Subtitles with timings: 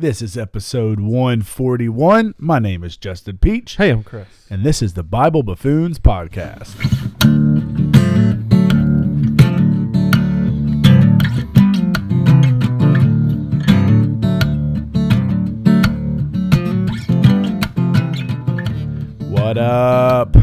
[0.00, 2.36] This is episode 141.
[2.38, 4.28] My name is Justin Peach, Hey, I'm Chris.
[4.48, 6.76] and this is the Bible Buffoons Podcast.
[19.30, 20.36] What up?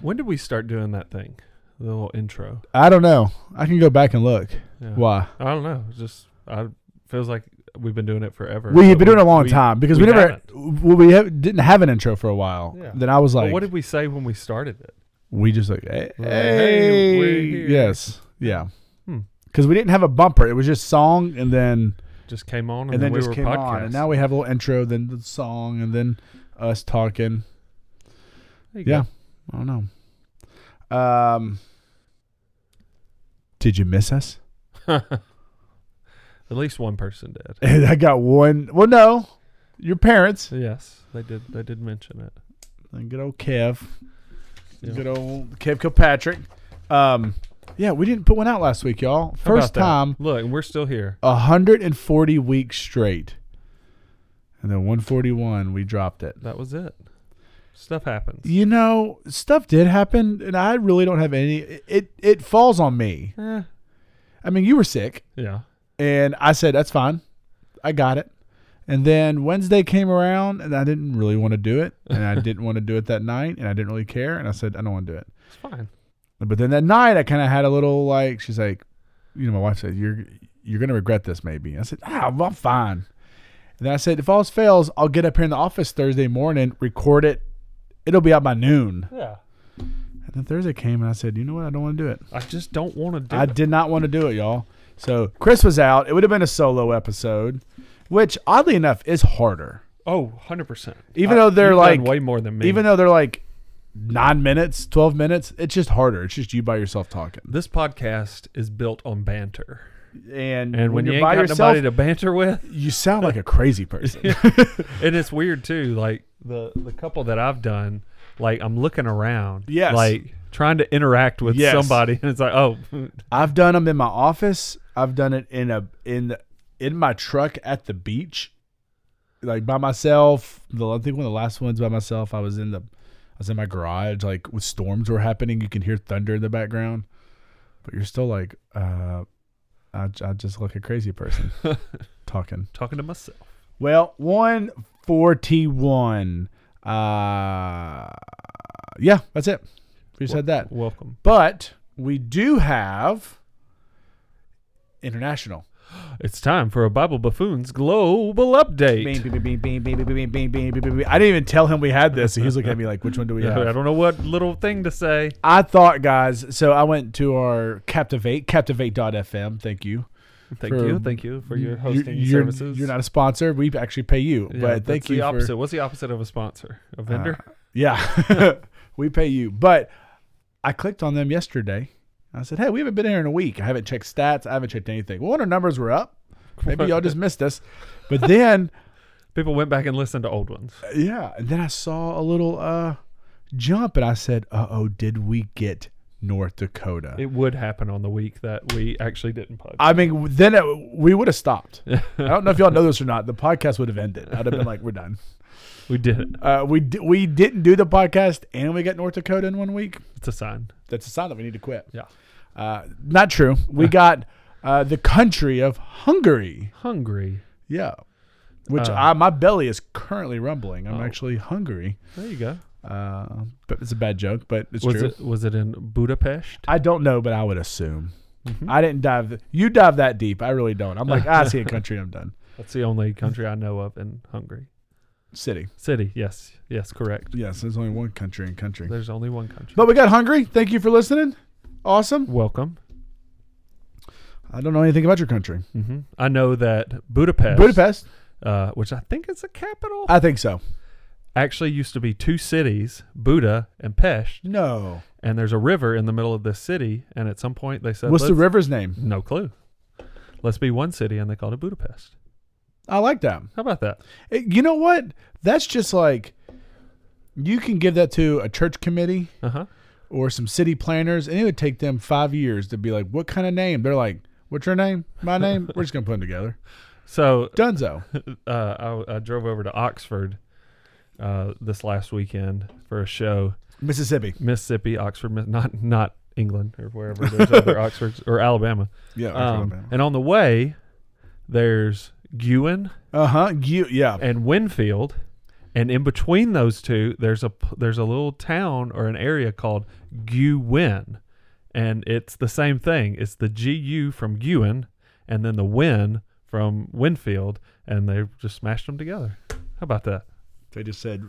[0.00, 1.34] When did we start doing that thing?
[1.78, 2.62] The little intro.
[2.72, 3.32] I don't know.
[3.56, 4.48] I can go back and look.
[4.80, 4.90] Yeah.
[4.94, 5.26] Why?
[5.38, 5.84] I don't know.
[5.88, 6.68] It's just I
[7.08, 7.42] feels like
[7.78, 8.70] we've been doing it forever.
[8.72, 11.40] We've been doing it a long we- time because we, we never, well, we have,
[11.40, 12.76] didn't have an intro for a while.
[12.78, 12.92] Yeah.
[12.94, 14.94] Then I was like, what did we say when we started it?
[15.30, 18.66] we just like, hey, We're hey, yes, yeah,
[19.06, 19.20] Hmm.
[19.46, 20.46] because we didn't have a bumper.
[20.46, 21.94] It was just song, and then
[22.28, 23.58] Just came on and, and, then, we just were came podcast.
[23.58, 26.18] on, and now we have a little intro, then the song, and then
[26.58, 27.44] us talking.
[28.74, 29.04] There you Yeah,
[29.52, 29.66] I don't
[30.90, 30.96] know.
[30.96, 31.58] Um,
[33.58, 34.38] did you miss us?
[36.52, 37.84] At least one person did.
[37.86, 38.68] I got one.
[38.74, 39.26] Well, no,
[39.78, 40.50] your parents.
[40.52, 41.40] Yes, they did.
[41.48, 42.32] They did mention it.
[42.92, 43.82] And good old Kev.
[44.82, 44.92] Yeah.
[44.92, 46.40] Good old Kev Kilpatrick.
[46.90, 47.36] Um,
[47.78, 49.34] yeah, we didn't put one out last week, y'all.
[49.38, 49.80] First about that?
[49.80, 51.16] time, Look, we're still here.
[51.20, 53.36] 140 weeks straight.
[54.60, 56.42] And then 141, we dropped it.
[56.42, 56.94] That was it.
[57.72, 58.44] Stuff happens.
[58.44, 61.60] You know, stuff did happen, and I really don't have any.
[61.86, 63.32] It it falls on me.
[63.38, 63.62] Eh,
[64.44, 65.60] I mean, you were sick, yeah.
[65.98, 67.20] And I said that's fine.
[67.84, 68.30] I got it.
[68.88, 72.34] And then Wednesday came around, and I didn't really want to do it, and I
[72.40, 74.76] didn't want to do it that night, and I didn't really care, and I said
[74.76, 75.26] I don't want to do it.
[75.46, 75.88] It's fine.
[76.40, 78.84] But then that night, I kind of had a little like she's like,
[79.36, 80.24] you know, my wife said you're
[80.64, 81.78] you're gonna regret this maybe.
[81.78, 83.06] I said ah, I'm fine.
[83.78, 86.28] And then I said if all fails, I'll get up here in the office Thursday
[86.28, 87.42] morning, record it.
[88.04, 89.08] It'll be out by noon.
[89.12, 89.36] Yeah.
[89.78, 92.08] And then Thursday came and I said, you know what, I don't want to do
[92.08, 92.20] it.
[92.32, 93.42] I just don't want to do I it.
[93.42, 94.66] I did not want to do it, y'all.
[95.02, 96.08] So Chris was out.
[96.08, 97.62] It would have been a solo episode,
[98.08, 99.82] which oddly enough is harder.
[100.06, 100.94] Oh, 100%.
[101.14, 102.66] Even though they're you've like- done way more than me.
[102.68, 103.42] Even though they're like
[103.94, 106.24] nine minutes, twelve minutes, it's just harder.
[106.24, 107.42] It's just you by yourself talking.
[107.44, 109.82] this podcast is built on banter.
[110.32, 113.24] And And when, you're you ain't by got yourself, nobody to banter with, you sound
[113.24, 114.20] like a crazy person.
[115.02, 115.94] and it's weird too.
[115.94, 118.02] Like the the couple that I've done,
[118.38, 119.94] like I'm looking around, Yes.
[119.94, 121.72] like trying to interact with Yes.
[121.74, 122.78] somebody, and it's like, oh,
[123.32, 124.76] I've done them in my office.
[124.96, 126.40] I've done it in a in the,
[126.78, 128.52] in my truck at the beach,
[129.42, 130.60] like by myself.
[130.70, 132.32] The I think one of the last ones by myself.
[132.34, 134.22] I was in the I was in my garage.
[134.22, 137.04] Like with storms were happening, you can hear thunder in the background,
[137.82, 139.24] but you're still like, uh,
[139.94, 141.50] I, I just look a crazy person
[142.26, 142.68] talking.
[142.72, 143.38] talking to myself.
[143.78, 144.70] Well, one
[145.06, 146.48] forty one.
[146.84, 148.08] Uh,
[148.98, 149.62] yeah, that's it.
[150.22, 150.72] Who said that?
[150.72, 151.18] Welcome.
[151.22, 153.38] But we do have
[155.02, 155.64] international.
[156.20, 159.06] It's time for a Bible Buffoons Global Update.
[161.06, 162.34] I didn't even tell him we had this.
[162.34, 163.58] He's looking at me like, which one do we have?
[163.58, 165.32] I don't know what little thing to say.
[165.42, 169.60] I thought, guys, so I went to our Captivate, captivate.fm.
[169.60, 170.06] Thank you.
[170.58, 170.98] Thank you.
[170.98, 172.78] Thank you for your hosting you're, services.
[172.78, 173.52] You're not a sponsor.
[173.52, 174.50] We actually pay you.
[174.52, 175.16] Yeah, but thank you.
[175.16, 175.48] the opposite.
[175.48, 176.80] For, What's the opposite of a sponsor?
[176.98, 177.38] A vendor?
[177.46, 178.54] Uh, yeah.
[178.96, 179.50] we pay you.
[179.50, 179.90] But
[180.64, 181.90] I clicked on them yesterday.
[182.34, 183.60] I said, hey, we haven't been here in a week.
[183.60, 184.46] I haven't checked stats.
[184.46, 185.20] I haven't checked anything.
[185.20, 186.16] Well, our numbers were up.
[186.64, 187.60] Maybe y'all just missed us.
[188.08, 188.70] But then
[189.34, 190.74] People went back and listened to old ones.
[190.94, 192.96] Yeah, and then I saw a little uh
[193.56, 195.88] jump, and I said, "Uh oh, did we get
[196.20, 199.76] North Dakota?" It would happen on the week that we actually didn't podcast.
[199.80, 200.62] I mean, then it,
[200.92, 201.82] we would have stopped.
[201.86, 203.24] I don't know if y'all know this or not.
[203.24, 204.28] The podcast would have ended.
[204.34, 205.18] I'd have been like, "We're done."
[205.88, 206.28] We did it.
[206.42, 209.72] Uh, we di- we didn't do the podcast, and we got North Dakota in one
[209.74, 209.98] week.
[210.16, 210.70] It's a sign.
[210.88, 211.86] That's a sign that we need to quit.
[211.92, 212.02] Yeah.
[212.54, 213.56] Uh, not true.
[213.68, 214.24] We got
[214.62, 216.72] uh, the country of Hungary.
[216.76, 217.40] Hungry.
[217.68, 217.94] Yeah.
[218.68, 218.94] Which Uh.
[218.94, 220.86] I, my belly is currently rumbling.
[220.86, 221.02] I'm Oh.
[221.02, 221.98] actually hungry.
[222.16, 222.58] There you go.
[222.84, 223.26] Uh,
[223.68, 225.08] but it's a bad joke, but it's was true.
[225.08, 226.58] it was it in Budapest?
[226.68, 228.10] I don't know, but I would assume.
[228.46, 228.68] Mhm.
[228.68, 229.40] I didn't dive.
[229.52, 230.42] You dive that deep.
[230.42, 230.98] I really don't.
[230.98, 231.96] I'm like, I see a country.
[231.98, 232.32] I'm done.
[232.56, 234.66] That's the only country I know of in Hungary.
[235.34, 235.68] City.
[235.76, 236.12] City.
[236.14, 236.52] Yes.
[236.68, 236.92] Yes.
[236.92, 237.34] Correct.
[237.34, 238.86] Yes, there's only one country in country.
[238.86, 239.72] There's only one country.
[239.76, 240.44] But we got hungry.
[240.44, 241.34] Thank you for listening.
[241.84, 242.26] Awesome.
[242.26, 242.78] Welcome.
[244.52, 245.60] I don't know anything about your country.
[245.72, 248.06] hmm I know that Budapest, Budapest.
[248.42, 250.60] uh, which I think is a capital, I think so.
[251.34, 255.02] actually used to be two cities, Buda and Pest, No.
[255.22, 257.04] and there's a river in the middle of this city.
[257.16, 258.94] And at some point they said, What's the "Let's- river's name?
[258.98, 259.50] No clue.
[260.42, 262.16] Let's be one city, and they called it Budapest.
[262.88, 263.42] I like that.
[263.56, 264.00] How about that?
[264.30, 265.06] Eh, You know what?
[265.42, 266.32] That's just like
[267.36, 269.66] you can give that to a church committee Uh huh.
[270.10, 273.26] or some city planners, and it would take them five years to be like, "What
[273.26, 275.04] kind of name?" They're like, "What's your name?
[275.22, 276.58] My name." We're just gonna put them together.
[277.06, 278.02] So Dunzo.
[278.46, 280.38] uh, I, I drove over to Oxford
[281.18, 283.54] uh, this last weekend for a show.
[283.80, 284.34] Mississippi.
[284.38, 288.88] Mississippi, Oxford, not not England or wherever there's other Oxfords or Alabama.
[289.16, 289.30] Yeah.
[289.32, 290.76] Um, and on the way,
[291.48, 293.52] there's Guin uh huh.
[293.60, 294.16] Yeah.
[294.20, 295.16] and Winfield,
[295.74, 299.84] and in between those two, there's a there's a little town or an area called
[300.24, 301.18] Gu-Win,
[301.74, 303.16] and it's the same thing.
[303.18, 304.86] It's the GU from Guin,
[305.28, 309.38] and then the Win from Winfield, and they just smashed them together.
[309.50, 310.24] How about that?
[310.72, 311.22] They just said,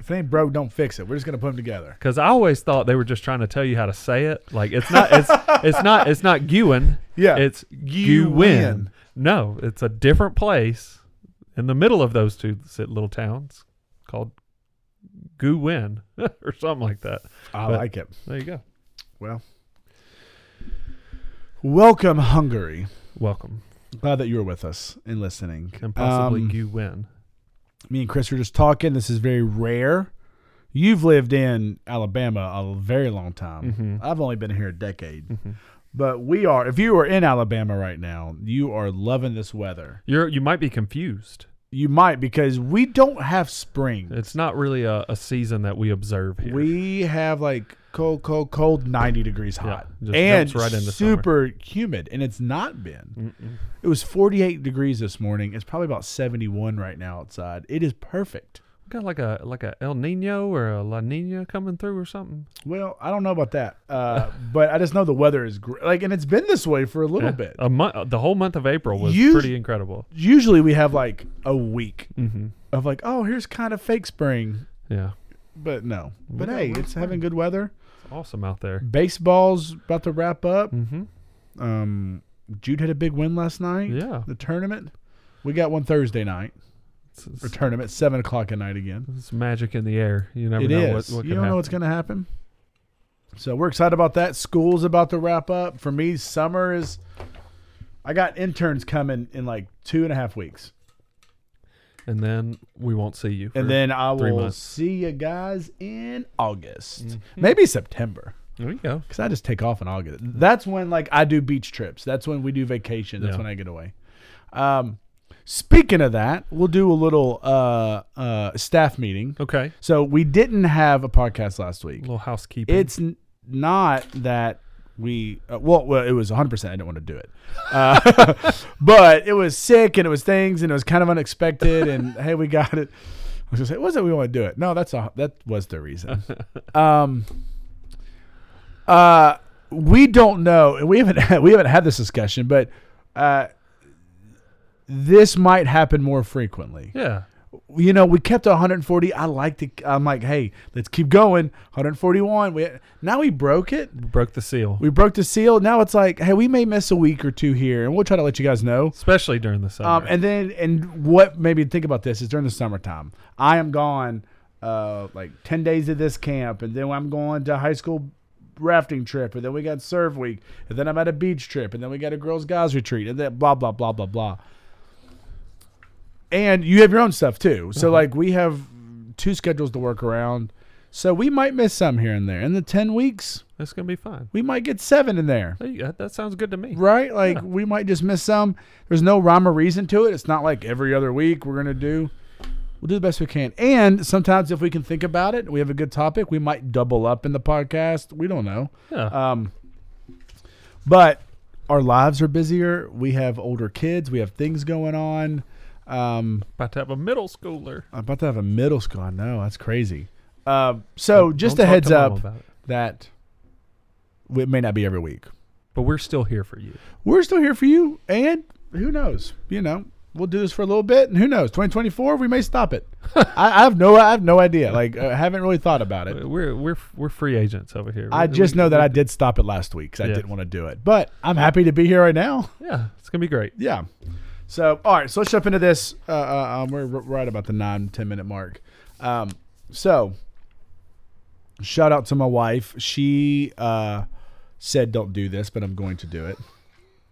[0.00, 1.08] if it ain't broke, don't fix it.
[1.08, 1.96] We're just gonna put them together.
[1.98, 4.52] Because I always thought they were just trying to tell you how to say it.
[4.52, 5.30] Like it's not it's
[5.64, 6.98] it's not it's not Gewin.
[7.16, 7.34] Yeah.
[7.36, 8.90] It's Gewin.
[9.20, 11.00] No, it's a different place
[11.56, 13.64] in the middle of those two little towns
[14.06, 14.30] called
[15.38, 17.22] Gu-Win or something like that.
[17.52, 18.08] I But- like it.
[18.26, 18.60] There you go.
[19.18, 19.42] Well,
[21.62, 22.86] welcome Hungary.
[23.18, 23.62] Welcome
[24.00, 25.72] Glad that you were with us and listening.
[25.82, 27.06] and possibly Um, Gu-Win.
[27.90, 28.92] me and Chris were just talking.
[28.92, 30.12] This is very rare.
[30.72, 33.72] You've lived in Alabama a very long time.
[33.72, 34.04] Mhm.
[34.04, 35.26] I've only been here a decade.
[35.28, 35.54] Mhm.
[35.94, 40.02] But we are, if you are in Alabama right now, you are loving this weather.
[40.06, 41.46] You're you might be confused.
[41.70, 44.08] You might because we don't have spring.
[44.10, 46.54] It's not really a, a season that we observe here.
[46.54, 49.86] We have like cold, cold, cold, 90 degrees Yeah, hot.
[50.02, 52.08] just and right super humid.
[52.10, 53.34] And it's not been.
[53.42, 53.56] Mm-mm.
[53.82, 55.52] It was 48 degrees this morning.
[55.52, 57.66] It's probably about 71 right now outside.
[57.68, 58.60] It is perfect.
[58.88, 62.46] Got like a like a El Nino or a La Nina coming through or something.
[62.64, 65.82] Well, I don't know about that, uh, but I just know the weather is great.
[65.84, 67.36] Like, and it's been this way for a little Yeah.
[67.36, 67.56] bit.
[67.58, 70.06] A month, the whole month of April was Us- pretty incredible.
[70.14, 72.46] Usually, we have like a week Mm-hmm.
[72.72, 75.10] of like, oh, here's kind of fake spring, Yeah,
[75.54, 76.12] but no.
[76.30, 77.02] We But hey, it's fine.
[77.02, 77.72] having good weather.
[78.04, 78.78] it's awesome out there.
[78.80, 80.72] Baseball's about to wrap up.
[80.72, 81.02] Mm-hmm.
[81.62, 82.22] Um,
[82.62, 83.90] Jude had a big win last night.
[83.90, 84.90] Yeah, The tournament.
[85.44, 86.52] We got one Thursday night.
[87.26, 89.06] Or it's, tournament, seven o'clock at night again.
[89.16, 90.28] it's magic in the air.
[90.34, 91.10] You never It know is.
[91.10, 92.26] what, what you don't know what's going to happen.
[93.36, 94.36] So we're excited about that.
[94.36, 95.78] School's about to wrap up.
[95.80, 96.98] For me, summer is.
[98.04, 100.72] I got interns coming in like two and a half weeks,
[102.06, 103.50] and then we won't see you.
[103.54, 104.56] and then I will months.
[104.56, 107.20] see you guys in August, Mhm.
[107.36, 108.98] maybe September, there you go.
[109.00, 110.20] because I just take off in August.
[110.22, 112.02] That's when like I do beach trips.
[112.02, 113.22] That's when we do vacations.
[113.22, 113.38] That's Yeah.
[113.38, 113.92] when I get away.
[114.54, 114.98] Um,
[115.50, 119.34] speaking of that, we'll do a little uh uh staff meeting.
[119.40, 122.02] Okay, So we didn't have a podcast last a week.
[122.02, 122.74] little housekeeping.
[122.76, 123.16] It's n-
[123.46, 124.60] not that
[124.98, 126.50] we uh, well, well, it was 100.
[126.50, 127.30] percent I didn't want to do it,
[127.72, 131.88] uh, but it was sick and it was things and it was kind of unexpected
[131.88, 132.90] and hey, we got it.
[133.50, 134.58] I was was it we want to do it?
[134.58, 136.22] No, that's a that was the reason.
[136.74, 137.24] Um,
[138.86, 139.36] uh,
[139.70, 140.76] we don't know.
[140.76, 142.68] and We haven't had, we haven't had this discussion, but
[143.16, 143.48] uh,
[144.88, 147.22] this might happen more frequently yeah.
[147.76, 149.12] you know, we kept 140.
[149.12, 149.70] I like to.
[149.84, 151.50] I'm like, hey, let's keep going.
[151.74, 152.54] 141.
[152.54, 152.68] We
[153.02, 153.94] now we broke it.
[153.94, 155.60] We broke the seal, We broke the seal.
[155.60, 158.16] Now it's like, hey, we may miss a week or two here, and we'll try
[158.16, 158.88] to let you guys know.
[158.88, 159.88] especially during the summer.
[159.88, 163.58] Um, and then, and what made me think about this is during the summertime, I
[163.58, 164.24] am gone,
[164.62, 168.10] uh, like 10 days of this camp, and then I'm going to high school
[168.58, 171.74] rafting trip, and then we got serve week, and then I'm at a beach trip,
[171.74, 174.38] and then we got a girls' guys retreat, and then blah blah blah blah blah.
[176.30, 177.70] And you have your own stuff too.
[177.72, 177.92] So Mhm.
[177.92, 178.60] like we have
[179.16, 180.52] two schedules to work around.
[180.90, 182.40] So we might miss some here and there.
[182.40, 184.28] In the 10 weeks, that's gonna be fine.
[184.32, 185.56] we might get 7 in there.
[185.60, 186.74] That, that sounds good to me.
[186.76, 187.14] Right?
[187.14, 187.42] Like Yeah.
[187.44, 188.56] we might just miss some.
[188.88, 190.14] There's no rhyme or reason to it.
[190.14, 192.10] It's not like every other week we're gonna do.
[192.80, 193.52] We'll do the best we can.
[193.58, 196.70] And sometimes if we can think about it, we have a good topic, we might
[196.72, 198.12] double up in the podcast.
[198.12, 198.70] We don't know.
[198.90, 199.06] Yeah.
[199.06, 199.50] Um,
[200.86, 201.20] but
[201.68, 202.88] our lives are busier.
[202.90, 204.10] We have older kids.
[204.10, 205.42] We have things going on.
[205.88, 207.84] Um, About to have a middle schooler.
[207.92, 209.00] I'm about to have a middle school.
[209.00, 210.08] I know that's crazy.
[210.46, 212.20] Uh, so Don't- just don't a heads up
[212.66, 213.08] that
[214.36, 215.24] it may not be every week.
[215.74, 216.76] But we're still here for you.
[217.04, 218.00] we're still here for you.
[218.08, 219.32] And who knows?
[219.48, 221.50] You know, we'll do this for a little bit, and who knows?
[221.52, 222.86] 2024, we may stop it.
[223.14, 224.72] I, I have no, I have no idea.
[224.72, 226.28] Like, I haven't really thought about it.
[226.28, 228.08] We're we're we're free agents over here.
[228.12, 230.28] I We- just we- know that I did stop it last week because I didn't
[230.28, 230.80] want to do it.
[230.84, 232.50] But I'm happy to be here right now.
[232.60, 233.52] Yeah, it's gonna be great.
[233.56, 233.84] Yeah.
[234.48, 235.10] So, all right.
[235.10, 235.94] So let's jump into this.
[236.08, 238.60] Uh, uh, um, we're right about the nine, 10 minute mark.
[238.98, 239.30] Um,
[239.70, 240.14] so,
[241.60, 242.74] shout out to my wife.
[242.78, 244.04] She uh,
[244.58, 246.38] said, don't do this, but I'm going to do it.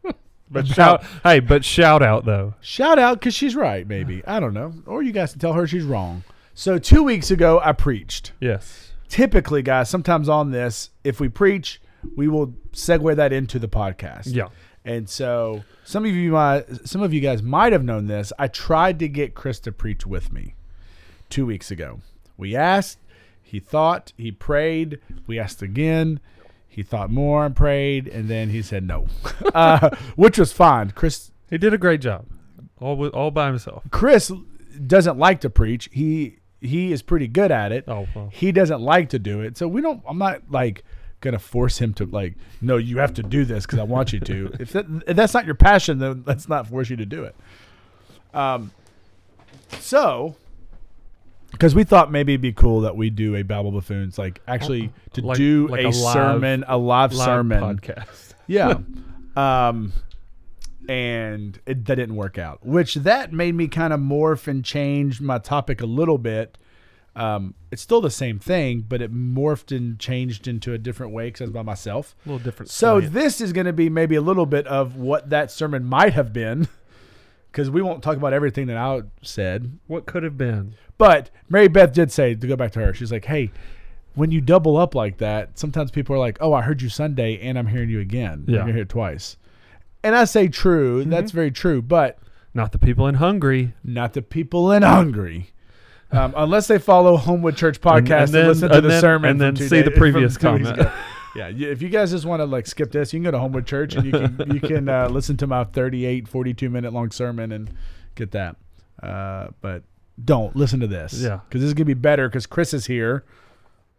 [0.48, 2.54] But shout, hey, but shout out though.
[2.60, 4.22] Shout out because she's right, maybe.
[4.28, 4.74] I don't know.
[4.86, 6.22] Or you guys can tell her she's wrong.
[6.54, 8.30] So, two weeks ago, I preached.
[8.38, 8.92] Yes.
[9.08, 11.80] Typically, guys, sometimes on this, if we preach,
[12.14, 14.32] we will segue that into the podcast.
[14.32, 14.46] Yeah.
[14.86, 18.32] And so some of you might, some of you guys might have known this.
[18.38, 20.54] I tried to get Chris to preach with me
[21.28, 22.00] two weeks ago.
[22.36, 22.98] We asked,
[23.42, 25.00] he thought, he prayed.
[25.26, 26.20] We asked again.
[26.68, 29.06] He thought more and prayed, and then he said no,
[29.54, 30.90] uh, which was fine.
[30.90, 32.26] Chris He did a great job,
[32.78, 33.82] all with, all by himself.
[33.90, 34.30] Chris
[34.86, 35.88] doesn't like to preach.
[35.90, 37.84] He he is pretty good at it.
[37.88, 38.28] Oh well.
[38.30, 39.56] He doesn't like to do it.
[39.56, 40.02] So we don't.
[40.06, 40.84] I'm not like
[41.20, 42.34] gonna force him to like.
[42.60, 44.56] No, you have to do this because I want you to.
[44.60, 47.34] if, that, if that's not your passion, then let's not force you to do it.
[48.34, 48.70] Um.
[49.78, 50.36] So.
[51.52, 54.92] Because we thought maybe it'd be cool that we do a Bible Buffoons, like actually
[55.14, 58.34] to Like- do like a, a live- sermon, a live, Live sermon podcast.
[58.46, 58.78] yeah.
[59.36, 59.92] um,
[60.88, 65.20] and it, that didn't work out, which that made me kind of morph and change
[65.20, 66.58] my topic a little bit.
[67.16, 71.28] Um, it's still the same thing, but it morphed and changed into a different way
[71.28, 72.14] because I was by myself.
[72.26, 72.70] A little different.
[72.70, 73.14] So slant.
[73.14, 76.32] this is going to be maybe a little bit of what that sermon might have
[76.34, 76.68] been,
[77.50, 79.78] because we won't talk about everything that I said.
[79.86, 80.74] what could have been?
[80.98, 82.92] But Mary Beth did say to go back to her.
[82.92, 83.50] She's like, "Hey,
[84.14, 87.38] when you double up like that, sometimes people are like, "Oh, I heard you Sunday,
[87.40, 88.44] and I'm hearing you again.
[88.46, 88.66] Yeah.
[88.66, 89.36] You're it twice."
[90.02, 91.04] And I say true.
[91.04, 91.80] That's very true.
[91.82, 92.18] But
[92.54, 93.72] Not the people in Hungary.
[93.82, 95.50] not the people in Hungary.
[96.12, 99.00] Um, unless they follow Homewood Church podcast and, and then- listen to and the then-
[99.00, 100.78] sermon and then see the previous comment.
[101.34, 103.66] Yeah, if you guys just want to like skip this, you can go to Homewood
[103.66, 107.52] Church and you can you can uh, listen to my 38, 42 minute long sermon
[107.52, 107.70] and
[108.14, 108.56] get that.
[109.02, 109.82] Uh, but
[110.24, 111.20] don't listen to this.
[111.20, 111.40] Yeah.
[111.46, 113.24] because this is gonna be better because Chris is here,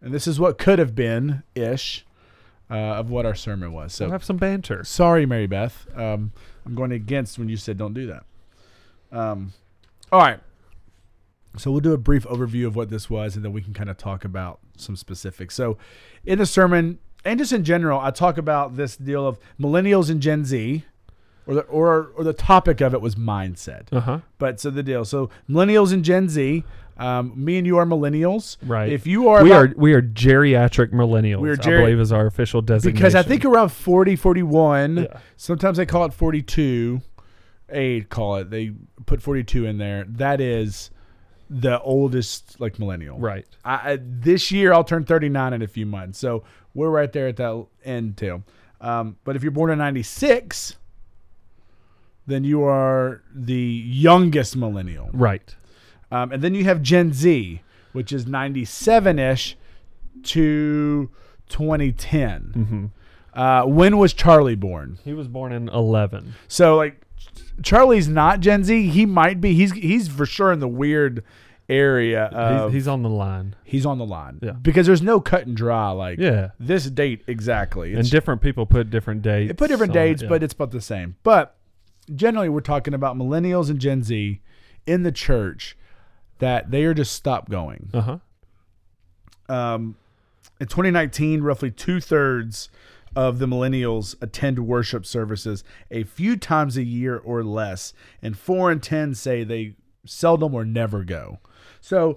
[0.00, 2.04] and this is what could have been ish
[2.70, 3.92] uh, of what our sermon was.
[3.92, 4.82] So We'll have some banter.
[4.82, 5.86] Sorry, Mary Beth.
[5.94, 6.32] Um,
[6.66, 8.24] I'm going against when you said don't do that.
[9.16, 9.52] Um,
[10.10, 10.40] all right.
[11.56, 13.90] So we'll do a brief overview of what this was, and then we can kind
[13.90, 15.54] of talk about some specifics.
[15.54, 15.76] So,
[16.24, 20.20] in the sermon and just in general, I talk about this deal of millennials and
[20.20, 20.84] Gen Z,
[21.46, 23.86] or the or or the topic of it was mindset.
[23.90, 24.18] Uh huh.
[24.38, 25.04] But so the deal.
[25.04, 26.64] So millennials and Gen Z.
[26.98, 28.56] Um, me and you are millennials.
[28.60, 28.90] Right.
[28.92, 31.38] If you are we about- are we are geriatric millennials.
[31.40, 32.96] We are I believe is our official designation.
[32.96, 35.06] because I think around 40, 41, Yeah.
[35.36, 37.00] sometimes they call it 42.
[37.70, 38.50] A call it.
[38.50, 38.72] They
[39.06, 40.04] put 42 in there.
[40.08, 40.90] That is
[41.50, 43.18] the oldest like millennial.
[43.18, 43.46] right.
[43.64, 46.18] I, I, this year I'll turn 39 in a few months.
[46.18, 48.42] So we're right there at that end too.
[48.80, 50.76] Um, but if you're born in 96,
[52.26, 55.10] then you are the youngest millennial.
[55.12, 55.54] Right.
[56.10, 57.62] Um, and then you have Gen Z,
[57.92, 59.56] which is 97 ish
[60.24, 61.10] to
[61.48, 62.52] 2010.
[62.56, 62.86] Mm-hmm.
[63.38, 64.98] Uh, when was Charlie born?
[65.04, 66.34] He was born in eleven.
[66.48, 67.02] So like,
[67.62, 68.88] Charlie's not Gen Z.
[68.90, 69.54] He might be.
[69.54, 71.24] He's he's for sure in the weird
[71.68, 72.24] area.
[72.26, 73.56] Of, he's, he's on the line.
[73.64, 74.38] he's on the line.
[74.42, 74.52] Yeah.
[74.52, 75.90] Because there's no cut and dry.
[75.90, 76.50] Like Yeah.
[76.58, 77.94] this date exactly.
[77.94, 79.48] and different people put different dates.
[79.48, 80.28] they put different on it, dates, yeah.
[80.28, 81.16] but it's about the same.
[81.22, 81.56] But
[82.14, 84.40] generally, we're talking about millennials and Gen Z
[84.86, 85.76] in the church
[86.38, 87.90] that they are just stop going.
[87.92, 88.00] uh
[89.48, 89.54] huh.
[89.54, 89.96] um,
[90.60, 92.68] in 2019, roughly two thirds
[93.18, 98.70] of the millennials attend worship services a few times a year or less, and four
[98.70, 99.74] in ten say they
[100.06, 101.40] seldom or never go.
[101.80, 102.16] So,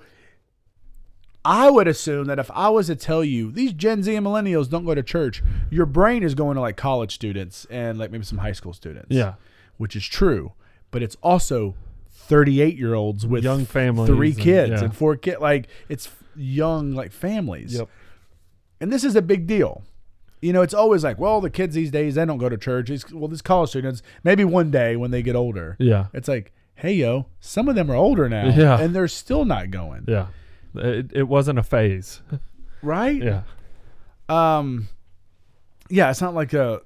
[1.44, 4.70] I would assume that if I was to tell you these Gen Z and millennials
[4.70, 5.42] don't go to church,
[5.72, 9.08] your brain is going to like college students and like maybe some high school students.
[9.10, 9.34] Yeah.
[9.78, 10.54] which is true,
[10.92, 11.74] but it's also
[12.12, 14.84] 38 year olds with Young families three and- kids yeah.
[14.84, 15.42] and four kids.
[15.42, 17.74] Like it's young like families.
[17.74, 17.90] Yep.
[18.80, 19.82] And this is a big deal.
[20.42, 22.90] You know, it's always like, well, the kids these days they don't go to church.
[22.90, 25.76] These, well, these college students maybe one day when they get older.
[25.80, 26.08] Yeah.
[26.14, 28.80] It's like, hey yo, some of them are older now, Yeah.
[28.80, 30.06] and they're still not going.
[30.08, 30.28] Yeah.
[30.74, 32.22] It, it wasn't a phase.
[32.84, 33.22] Right?
[33.22, 33.44] Yeah.
[34.28, 34.88] Um,
[35.88, 36.82] yeah, it's not like a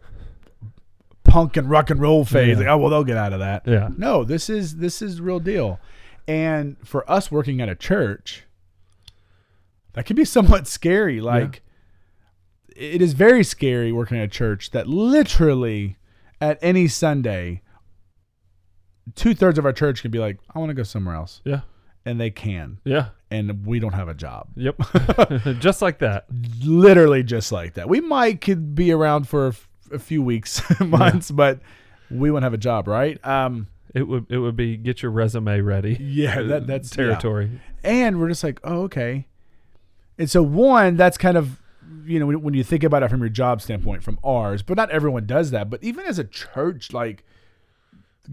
[1.24, 2.50] punk and rock and roll phase.
[2.50, 2.66] Yeah.
[2.66, 3.64] Like, oh well, they'll get out of that.
[3.66, 3.88] Yeah.
[3.98, 5.80] No, this is this is real deal.
[6.28, 8.44] And for us working at a church,
[9.94, 11.22] that can be somewhat scary.
[11.22, 11.62] Like
[12.76, 15.98] it is very scary working at a church that literally
[16.42, 17.62] at any Sunday,
[19.16, 21.42] two thirds of our church can be like, I want to go somewhere else.
[21.46, 21.62] Yeah.
[22.06, 22.80] And they can.
[22.84, 23.08] Yeah.
[23.32, 24.50] And we don't have a job.
[24.56, 24.80] Yep.
[25.60, 26.26] Just like that.
[26.64, 27.90] Literally just like that.
[27.90, 31.60] We might could be around for a, f- a few weeks, months, but
[32.12, 33.24] we won't have a job, right?
[33.26, 35.98] Um, It would it would be get your resume ready.
[36.00, 37.06] yeah, that, that's yeah.
[37.06, 37.60] territory.
[37.84, 39.28] and we're just like, oh, okay.
[40.20, 41.60] And so one, that's kind of,
[42.06, 44.78] you know, when, when you think about it from your job standpoint, from ours, but
[44.78, 45.70] not everyone does that.
[45.70, 47.24] But even as a church, like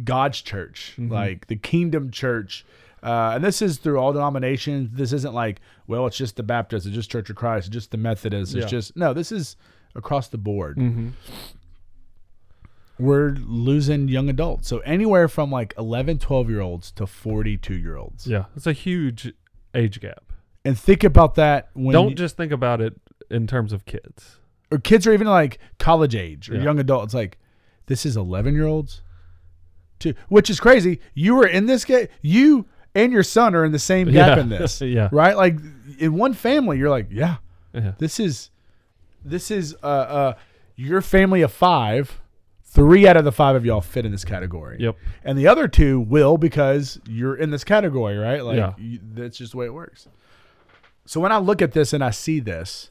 [0.04, 2.64] God's church, like the Kingdom Church,
[3.02, 4.90] uh, and this is through all denominations.
[4.92, 7.90] This isn't like, well, it's just the Baptist, it's just Church of Christ, it's just
[7.90, 8.68] the Methodist, it's Yeah.
[8.68, 9.12] just no.
[9.12, 9.56] This is
[9.94, 10.76] across the board.
[10.78, 11.09] Mm-hmm.
[12.99, 14.68] we're losing young adults.
[14.68, 18.26] So anywhere from like 11, 12 year olds to 42 year olds.
[18.26, 19.32] Yeah, it's a huge
[19.75, 20.25] age gap.
[20.64, 22.94] And think about that when Don't you- just think about it
[23.33, 24.39] in terms of kids.
[24.71, 26.62] or kids are even like college age or Yeah.
[26.62, 27.12] young adults.
[27.12, 27.39] Like
[27.87, 29.03] this is 11 year olds,
[29.99, 30.99] too, which is crazy.
[31.15, 32.09] You were in this gap.
[32.23, 34.43] You and your son are in the same gap Yeah.
[34.43, 35.09] in this, Yeah.
[35.12, 35.37] right?
[35.37, 35.57] Like
[35.99, 37.37] in one family, you're like, yeah,
[37.75, 37.93] Yeah.
[37.99, 38.51] this is
[39.25, 40.35] this is uh uh
[40.77, 42.19] your family of five.
[42.65, 44.79] Three out of the five of y'all fit in this category.
[44.81, 44.97] Yep.
[45.25, 48.43] and the other two will because you're in this category, right?
[48.43, 48.73] Like Yeah.
[48.79, 50.09] you, that's just the way it works.
[51.05, 52.91] So when I look at this and I see this,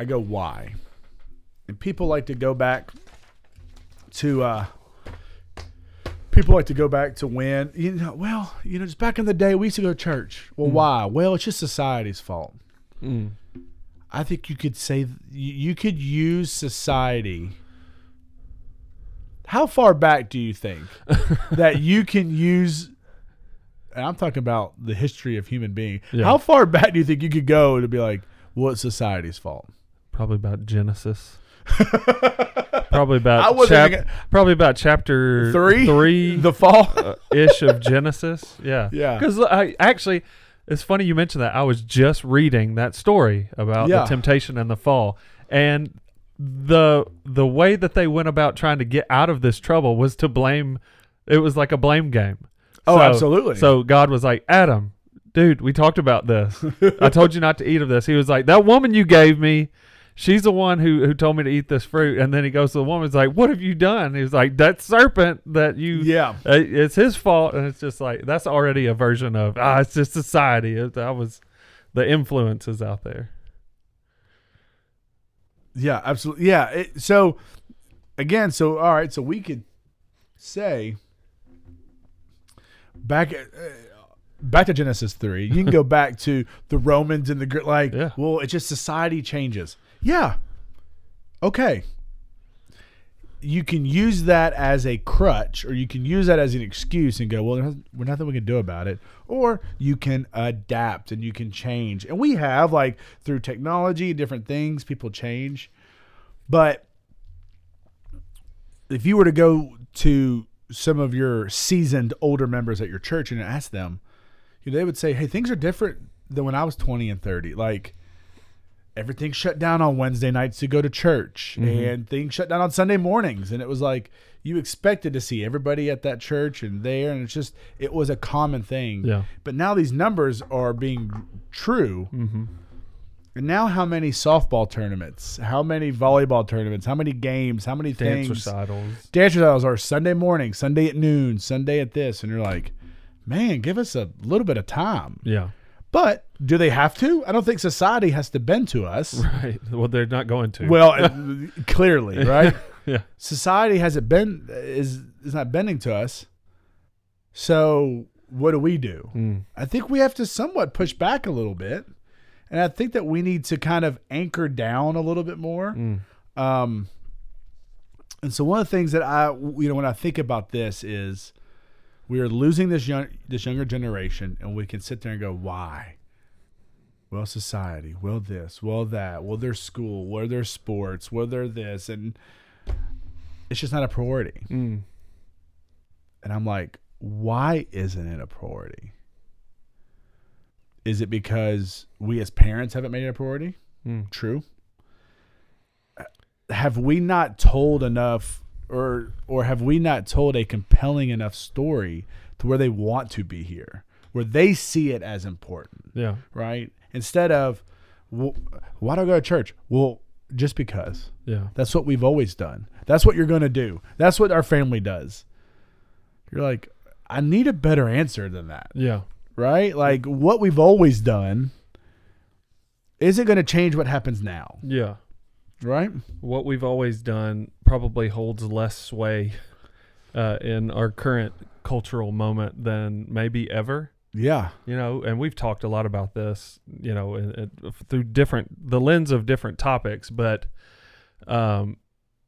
[0.00, 0.76] I go, why?
[1.68, 2.90] And people like to go back
[4.12, 4.64] to uh
[6.30, 9.26] people like to go back to when you know, well, you know, just back in
[9.26, 10.50] the day we used to go to church.
[10.56, 11.04] Well, why?
[11.04, 12.54] Well, it's just society's fault.
[13.02, 13.32] Mm.
[14.10, 17.50] I think you could say you, you could use society.
[19.48, 20.84] How far back do you think
[21.52, 22.88] that you can use?
[23.94, 26.00] And I'm talking about the history of human being.
[26.10, 26.24] Yeah.
[26.24, 28.22] How far back do you think you could go to be like,
[28.54, 29.68] well, it's society's fault?
[30.20, 31.38] Probably about Genesis.
[32.90, 36.92] probably about I chap- probably about chapter Three, three the fall.
[36.94, 38.56] uh, ish of Genesis.
[38.62, 39.16] Yeah, Yeah.
[39.18, 40.22] Because I actually,
[40.66, 41.54] it's funny you mentioned that.
[41.54, 44.00] I was just reading that story about Yeah.
[44.00, 45.16] the temptation and the fall,
[45.48, 45.98] and
[46.38, 50.16] the the way that they went about trying to get out of this trouble was
[50.16, 50.78] to blame.
[51.26, 52.36] It was like a blame game.
[52.86, 53.54] Oh, So- absolutely.
[53.56, 54.92] So God was like, Adam,
[55.32, 56.62] dude, we talked about this.
[57.00, 58.04] I told you not to eat of this.
[58.04, 59.68] He was like, that woman you gave me.
[60.20, 62.18] She's the one who, who told me to eat this fruit.
[62.18, 63.08] And then he goes to the woman.
[63.08, 66.34] He's like, "What have you done?" He's like, "That serpent that you yeah.
[66.44, 69.94] uh, it's his fault and it's just like that's already a version of ah it's
[69.94, 71.40] just society it, that was
[71.94, 73.30] the influences out there
[75.74, 76.48] Yeah, absolutely.
[76.48, 76.68] Yeah.
[76.68, 77.38] It, so
[78.18, 79.64] again, so all right, so we could
[80.36, 80.96] say
[82.94, 83.36] back uh,
[84.42, 85.46] back to Genesis three.
[85.46, 87.94] You can go back to the Romans and the like.
[87.94, 88.10] Yeah.
[88.18, 89.78] Well, it's just society changes.
[90.02, 90.36] Yeah.
[91.42, 91.84] Okay.
[93.42, 97.20] You can use that as a crutch, or you can use that as an excuse
[97.20, 101.24] and go, "Well, there's nothing we can do about it." Or you can adapt and
[101.24, 105.70] you can change, and we have like through technology, different things, people change.
[106.50, 106.84] But
[108.90, 113.32] if you were to go to some of your seasoned older members at your church
[113.32, 114.00] and ask them,
[114.66, 117.54] they would say, "Hey, things are different than when I was 20 and 30.
[117.54, 117.94] Like
[118.96, 122.70] everything shut down on Wednesday nights to go to church and things shut down on
[122.70, 124.10] Sunday mornings and it was like
[124.42, 128.10] you expected to see everybody at that church and there and it's just it was
[128.10, 129.04] a common thing.
[129.04, 129.24] Yeah.
[129.44, 131.10] But now these numbers are being
[131.50, 132.08] true.
[132.12, 132.44] mm-hmm.
[133.36, 137.92] And now how many softball tournaments, how many volleyball tournaments, how many games, how many
[137.92, 142.32] dance things recitals dance recitals are Sunday morning, Sunday at noon, Sunday at this, and
[142.32, 142.72] you're like,
[143.24, 145.20] man, give us a little bit of time.
[145.22, 145.50] yeah
[145.92, 147.24] But do they have to?
[147.26, 149.14] I don't think society has to bend to us.
[149.42, 151.10] right well they're not going to Well, uh,
[151.66, 152.54] clearly, right?
[152.86, 156.26] yeah Society hasn't been is is not bending to us.
[157.32, 159.10] So what do we do?
[159.14, 159.44] Mm.
[159.56, 161.84] I think we have to somewhat push back a little bit,
[162.50, 165.74] and I think that we need to kind of anchor down a little bit more.
[165.74, 166.00] Mm.
[166.36, 166.88] Um,
[168.22, 170.84] and so one of the things that I, you know, when I think about this
[170.84, 171.32] is
[172.10, 175.32] we are losing this young, this younger generation, and we can sit there and go,
[175.32, 175.94] why?
[177.08, 177.94] Well, society.
[178.02, 178.60] Well, this.
[178.60, 179.22] Well, that.
[179.22, 180.08] Well, their school.
[180.08, 181.12] Well, their sports.
[181.12, 182.18] Well, their this, and
[183.48, 184.42] it's just not a priority.
[184.50, 184.82] Mm.
[186.24, 188.90] And I'm like, why isn't it a priority?
[190.84, 193.54] Is it because we as parents haven't made it a priority?
[193.86, 194.10] Mm.
[194.10, 194.42] True.
[196.48, 202.06] Have we not told enough or or have we not told a compelling enough story
[202.38, 203.84] to where they want to be here?
[204.12, 206.72] Where they see it as important, yeah right?
[206.92, 207.62] Instead of
[208.10, 208.34] well,
[208.78, 209.54] why do I go to church?
[209.68, 210.00] Well,
[210.34, 211.10] just because.
[211.24, 212.68] yeah That's what we've always done.
[212.86, 213.80] That's what you're going to do.
[213.98, 215.24] That's what our family does.
[216.30, 216.68] You're like,
[217.08, 219.02] I need a better answer than that, yeah
[219.36, 219.74] right?
[219.74, 221.50] Like what we've always done
[223.00, 224.96] isn't going to change what happens now, yeah
[225.62, 225.90] right?
[226.20, 229.32] what we've always done probably holds less sway
[230.14, 234.48] uh, in our current cultural moment than maybe ever Yeah.
[234.66, 237.48] you know and we've talked a lot about this you know
[237.88, 240.46] through different the lens of different topics but
[241.28, 241.76] um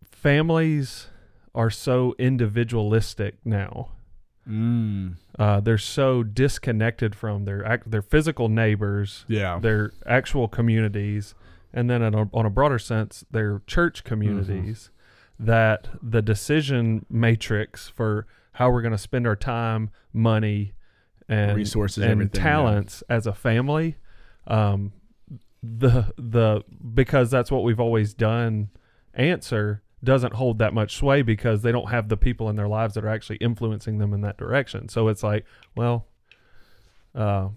[0.05, 1.09] families
[1.55, 3.89] are so individualistic now
[4.49, 5.15] Mm.
[5.39, 9.61] uh they're so disconnected from their their physical neighbors Yeah.
[9.61, 11.37] their actual communities
[11.73, 14.91] and then on a, on a broader sense their church communities
[15.39, 20.75] that the decision matrix for how we're going to spend our time, money,
[21.29, 22.51] and Resources, and everything, yeah.
[22.51, 23.97] talents as a family,
[24.47, 24.93] um,
[25.63, 26.63] the the
[26.95, 28.69] because that's what we've always done.
[29.15, 32.95] Answer doesn't hold that much sway because they don't have the people in their lives
[32.95, 34.89] that are actually influencing them in that direction.
[34.89, 35.45] So it's like,
[35.77, 36.07] well,
[37.15, 37.49] uh,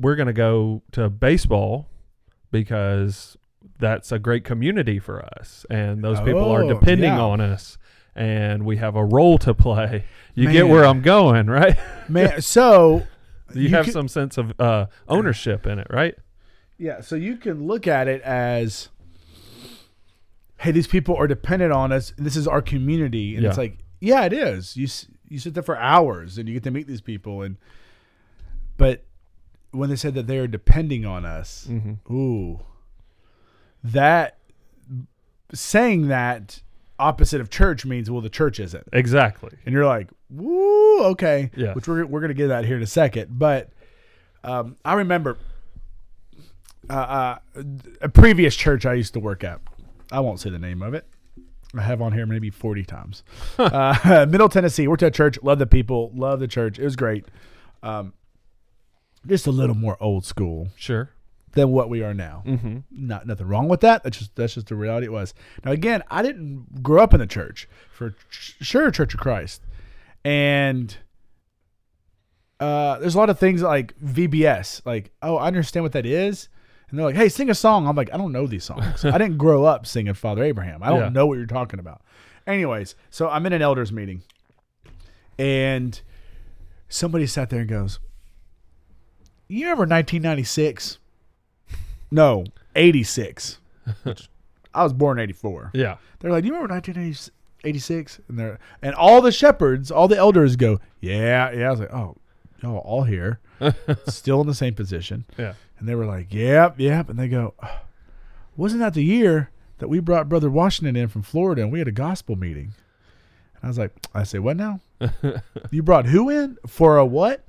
[0.00, 1.86] we're going to go to baseball
[2.50, 3.36] because
[3.78, 7.20] that's a great community for us and those people are Oh, depending yeah.
[7.20, 7.78] on us
[8.14, 13.06] and we have a role to play you get where i'm going right Man, so
[13.54, 16.14] you, have can- some sense of uh, ownership in it right
[16.78, 18.88] Yeah, so you can look at it as,
[20.58, 22.12] hey, these people are dependent on us.
[22.16, 24.76] And this is our community, and it's like, yeah, it is.
[24.76, 24.88] You
[25.28, 27.56] you sit there for hours and you get to meet these people, and
[28.76, 29.04] but
[29.72, 32.12] when they said that they are depending on us, mm-hmm.
[32.14, 32.60] ooh,
[33.84, 34.38] that
[35.52, 36.62] saying that
[36.98, 41.72] opposite of church means well the church isn't, exactly and you're like, woo, okay, Yeah.
[41.74, 43.70] which we're we're gonna get that here in a second, but
[44.44, 45.38] um, I remember
[46.88, 47.62] uh, uh,
[48.00, 49.60] a previous church I used to work at.
[50.10, 51.06] I won't say the name of it.
[51.76, 53.22] I have on here maybe 40 times.
[53.58, 54.88] uh, Middle Tennessee.
[54.88, 55.38] Worked at a church.
[55.42, 56.10] Love the people.
[56.14, 56.78] Love the church.
[56.80, 57.26] It was great.
[57.84, 58.12] Um,
[59.26, 61.10] just a little more old school sure
[61.52, 62.42] than what we are now.
[62.46, 62.78] mm-hmm.
[62.90, 64.02] Not nothing wrong with that.
[64.04, 65.34] That's just that's just the reality it was.
[65.64, 69.62] Now again, I didn't grow up in the church for ch- sure Church of Christ,
[70.24, 70.96] and
[72.58, 74.82] uh, there's a lot of things like VBS.
[74.84, 76.48] Like, oh, I understand what that is,
[76.90, 77.86] and they're like, hey, sing a song.
[77.86, 79.04] I'm like, I don't know these songs.
[79.04, 80.82] I didn't grow up singing Father Abraham.
[80.82, 81.08] I don't Yeah.
[81.08, 82.02] know what you're talking about.
[82.46, 84.22] Anyways, so I'm in an elders meeting,
[85.38, 86.00] and
[86.88, 87.98] somebody sat there and goes,
[89.50, 90.98] "You remember 1996?"
[92.10, 92.44] No,
[92.76, 93.58] 86.
[94.74, 95.70] I was born in 84.
[95.74, 100.16] yeah They're like, "Do you remember 1986?" And they're and all the shepherds, all the
[100.16, 102.16] elders go, "Yeah, yeah." I was like, "Oh,
[102.62, 103.40] y'all all here,
[104.06, 107.54] still in the same position." yeah And they were like, "Yep, yep." And they go,
[108.56, 111.88] "Wasn't that the year that we brought Brother Washington in from Florida and we had
[111.88, 112.72] a gospel meeting?"
[113.56, 114.80] And I was like, "I say, what now?
[115.72, 117.44] you brought who in for a what?"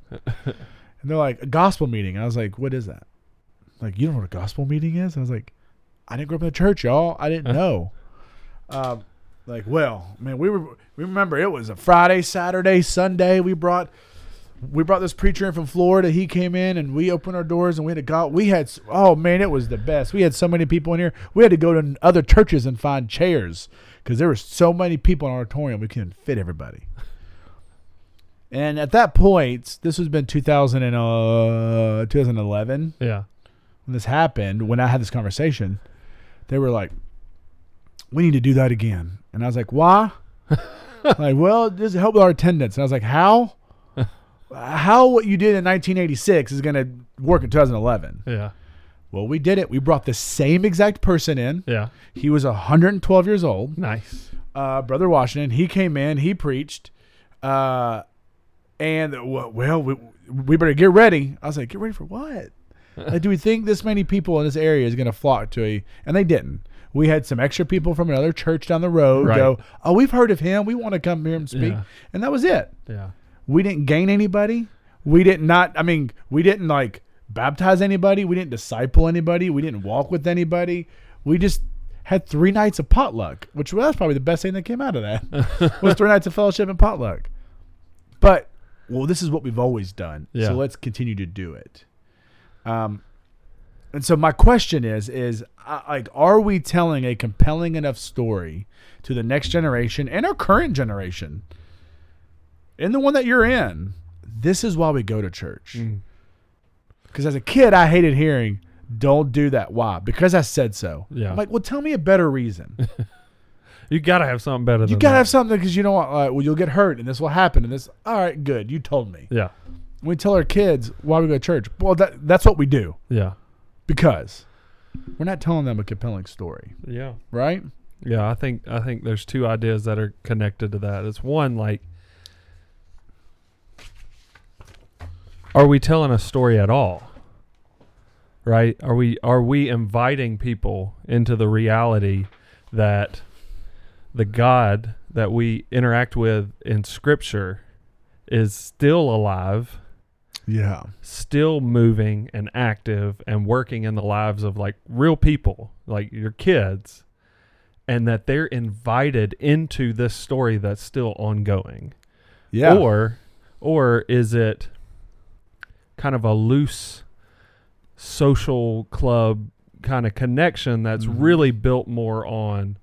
[1.02, 3.08] And they're like, "A gospel meeting." And I was like, "What is that?"
[3.82, 5.16] Like, you don't know what a gospel meeting is?
[5.16, 5.54] And I was like,
[6.08, 7.16] "I didn't grow up in the church, y'all.
[7.20, 7.92] I didn't know."
[8.70, 9.04] um,
[9.48, 10.60] like, well, man, we were
[10.96, 13.40] we remember it was a Friday, Saturday, Sunday.
[13.40, 13.90] We brought
[14.72, 16.12] we brought this preacher in from Florida.
[16.12, 18.28] He came in and we opened our doors and we had to go.
[18.28, 20.14] We had oh man, it was the best.
[20.14, 21.14] We had so many people in here.
[21.34, 23.68] We had to go to other churches and find chairs
[24.04, 26.84] because there were so many people in our auditorium we couldn't fit everybody.
[28.52, 33.24] And at that point, this has been 2000 and, uh, 2011 yeah
[33.86, 34.68] when this happened.
[34.68, 35.80] When I had this conversation,
[36.50, 36.92] they were like,
[38.12, 40.12] "We need to do that again." And I was like, "Why?"
[41.18, 42.76] like, well, this help with our attendance.
[42.76, 43.56] And I was like, "How?"
[44.54, 46.88] How what you did in 1986 is going to
[47.24, 48.24] work in 2011?
[48.28, 48.50] yeah
[49.12, 49.70] Well, we did it.
[49.70, 51.64] We brought the same exact person in.
[51.66, 53.78] yeah He was 112 years old.
[53.78, 55.52] nice Uh, Brother Washington.
[55.52, 56.18] He came in.
[56.18, 56.92] He preached.
[57.42, 58.04] Uh,
[58.82, 59.96] and uh, well, we,
[60.30, 61.38] we better get ready.
[61.42, 62.50] I was like, get ready for what?
[62.98, 65.64] like, do we think this many people in this area is going to flock to
[65.64, 65.84] a?
[66.06, 66.68] And they didn't.
[66.94, 69.38] We had some extra people from another church down the road Right.
[69.38, 70.66] go, oh, we've heard of him.
[70.66, 71.72] We want to come hear him speak.
[71.74, 71.84] Yeah.
[72.12, 72.74] And that was it.
[72.88, 73.12] yeah
[73.48, 74.68] We didn't gain anybody.
[75.06, 75.72] We did not.
[75.78, 78.26] I mean, we didn't like baptize anybody.
[78.26, 79.50] We didn't disciple anybody.
[79.50, 80.88] We didn't walk with anybody.
[81.24, 81.62] We just
[82.04, 85.04] had three nights of potluck, which was probably the best thing that came out of
[85.04, 85.78] that.
[85.82, 87.30] was three nights of fellowship and potluck.
[88.20, 88.50] But
[88.92, 90.28] well, this is what we've always done.
[90.34, 90.48] Yeah.
[90.48, 91.86] So let's continue to do it.
[92.66, 93.02] Um,
[93.94, 98.68] and so my question is: is uh, like, are we telling a compelling enough story
[99.04, 101.44] to the next generation and our current generation,
[102.78, 103.94] and the one that you're in?
[104.24, 105.76] This is why we go to church.
[105.78, 106.02] Mm.
[107.04, 108.62] Because as a kid, I hated hearing,
[108.98, 110.00] "Don't do that." Why?
[110.00, 111.08] Because I said so.
[111.10, 111.32] Yeah.
[111.32, 112.88] I'm like, well, tell me a better reason.
[113.92, 115.18] you gotta have something better you gotta that.
[115.18, 116.08] have something because you know what?
[116.08, 117.88] Uh, well, you'll get hurt, and this will happen, and this.
[118.06, 118.72] All right, good.
[118.72, 119.28] You told me.
[119.30, 119.50] yeah
[120.02, 121.68] We tell our kids why we go to church.
[121.80, 123.34] Well, that that's what we do yeah
[123.86, 124.46] because
[125.18, 127.64] we're not telling them a compelling story, yeah right?
[128.04, 131.06] Yeah, I think I think there's two ideas that are connected to that.
[131.06, 131.82] It's one like
[135.54, 137.12] are we telling a story at all?
[138.46, 138.76] Right?
[138.82, 142.26] Are we are we inviting people into the reality
[142.74, 143.22] that
[144.14, 147.62] the God that we interact with in scripture
[148.28, 149.78] is still alive,
[150.48, 150.84] Yeah.
[151.02, 156.32] still moving and active and working in the lives of like real people, like your
[156.32, 157.04] kids
[157.88, 161.94] and that they're invited into this story that's still ongoing.
[162.52, 162.76] Yeah.
[162.76, 163.18] Or
[163.60, 164.70] or is it
[165.98, 167.04] kind of a loose
[167.96, 169.50] social club
[169.82, 171.16] kind of connection that's Mhm.
[171.18, 172.78] really built more on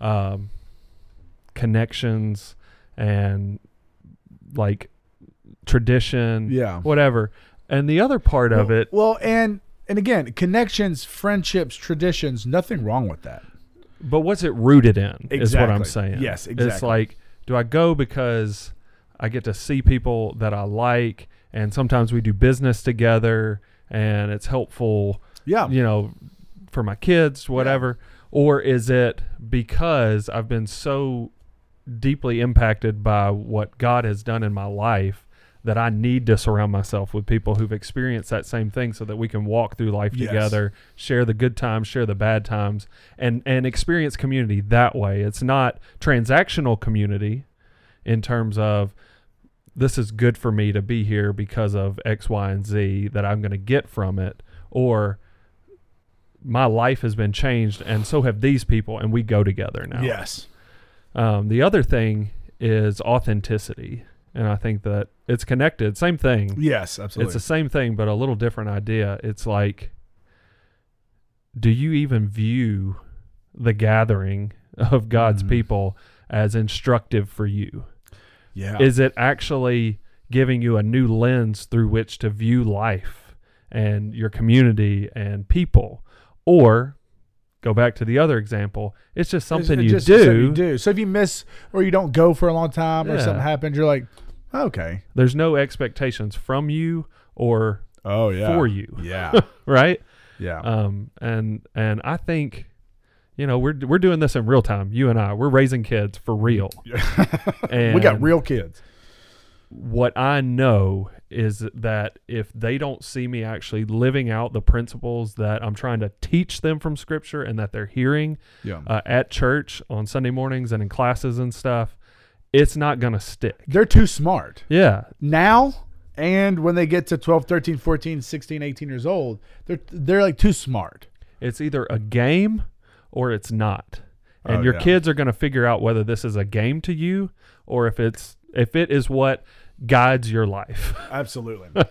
[0.00, 0.50] um,
[1.54, 2.56] connections
[2.96, 3.58] and
[4.54, 4.90] like
[5.66, 6.80] tradition, yeah.
[6.80, 7.30] whatever.
[7.68, 13.08] And the other part of it, Well, and and again, connections, friendships, traditions, nothing wrong
[13.08, 13.42] with that.
[14.00, 16.20] but what's it rooted in is what I'm saying.
[16.20, 16.72] Yes, exactly.
[16.74, 18.72] It's like, do I go because
[19.20, 23.60] I get to see people that I like, and sometimes we do business together,
[23.90, 25.68] and it's helpful, Yeah.
[25.68, 26.12] you know,
[26.70, 27.98] for my kids, whatever.
[28.30, 31.30] Or is it because I've been so
[31.98, 35.26] deeply impacted by what God has done in my life
[35.64, 39.16] that I need to surround myself with people who've experienced that same thing so that
[39.16, 40.28] we can walk through life Yes.
[40.28, 45.20] together, share the good times, share the bad times, and and experience community that way.
[45.22, 47.44] It's not transactional community
[48.04, 48.92] in terms of
[49.76, 53.24] this is good for me to be here because of X, Y, and Z that
[53.24, 55.18] I'm going to get from it, or
[56.44, 60.02] my life has been changed and so have these people, and we go together now.
[60.02, 60.48] Yes.
[61.14, 65.96] Um, the other thing is authenticity, and I think that it's connected.
[65.98, 66.54] Same thing.
[66.58, 67.26] Yes, absolutely.
[67.28, 69.18] It's the same thing, but a little different idea.
[69.22, 69.90] It's like,
[71.58, 72.96] do you even view
[73.54, 75.48] the gathering of God's Mhm.
[75.50, 75.96] people
[76.30, 77.84] as instructive for you?
[78.54, 78.76] yeah.
[78.80, 79.98] Is it actually
[80.30, 83.34] giving you a new lens through which to view life
[83.70, 86.04] and your community and people?
[86.46, 86.96] Or
[87.62, 90.18] go back to the other example, it's just It's something you just do.
[90.18, 90.78] something you do.
[90.78, 93.76] So if you miss or you don't go for a long time or something happens,
[93.76, 94.04] you're like,
[94.54, 95.02] okay.
[95.14, 98.54] There's no expectations from you or Oh yeah.
[98.54, 99.40] for you, Yeah.
[99.66, 100.00] right?
[100.38, 100.60] Yeah.
[100.60, 102.66] Um, and and I think,
[103.36, 104.90] you know, we're we're doing this in real time.
[104.92, 106.70] You and I, we're raising kids for real.
[107.70, 108.82] And we got real kids.
[109.68, 115.34] what I know is that if they don't see me actually living out the principles
[115.34, 118.82] that I'm trying to teach them from Scripture and that they're hearing Yeah.
[118.86, 121.96] uh, at church on Sunday mornings and in classes and stuff,
[122.52, 123.64] it's not gonna stick.
[123.66, 124.64] They're too smart.
[124.68, 129.80] Yeah, Now and when they get to 12, 13, 14, 16, 18 years old, they're
[129.90, 131.06] they're like too smart.
[131.40, 132.62] it's either a game
[133.10, 134.00] or it's not.
[134.44, 134.80] And Oh, your yeah.
[134.80, 137.30] kids are going to figure out whether this is a game to you
[137.66, 139.42] or if it's if it is what
[139.86, 140.94] guides your life.
[141.10, 141.84] Absolutely.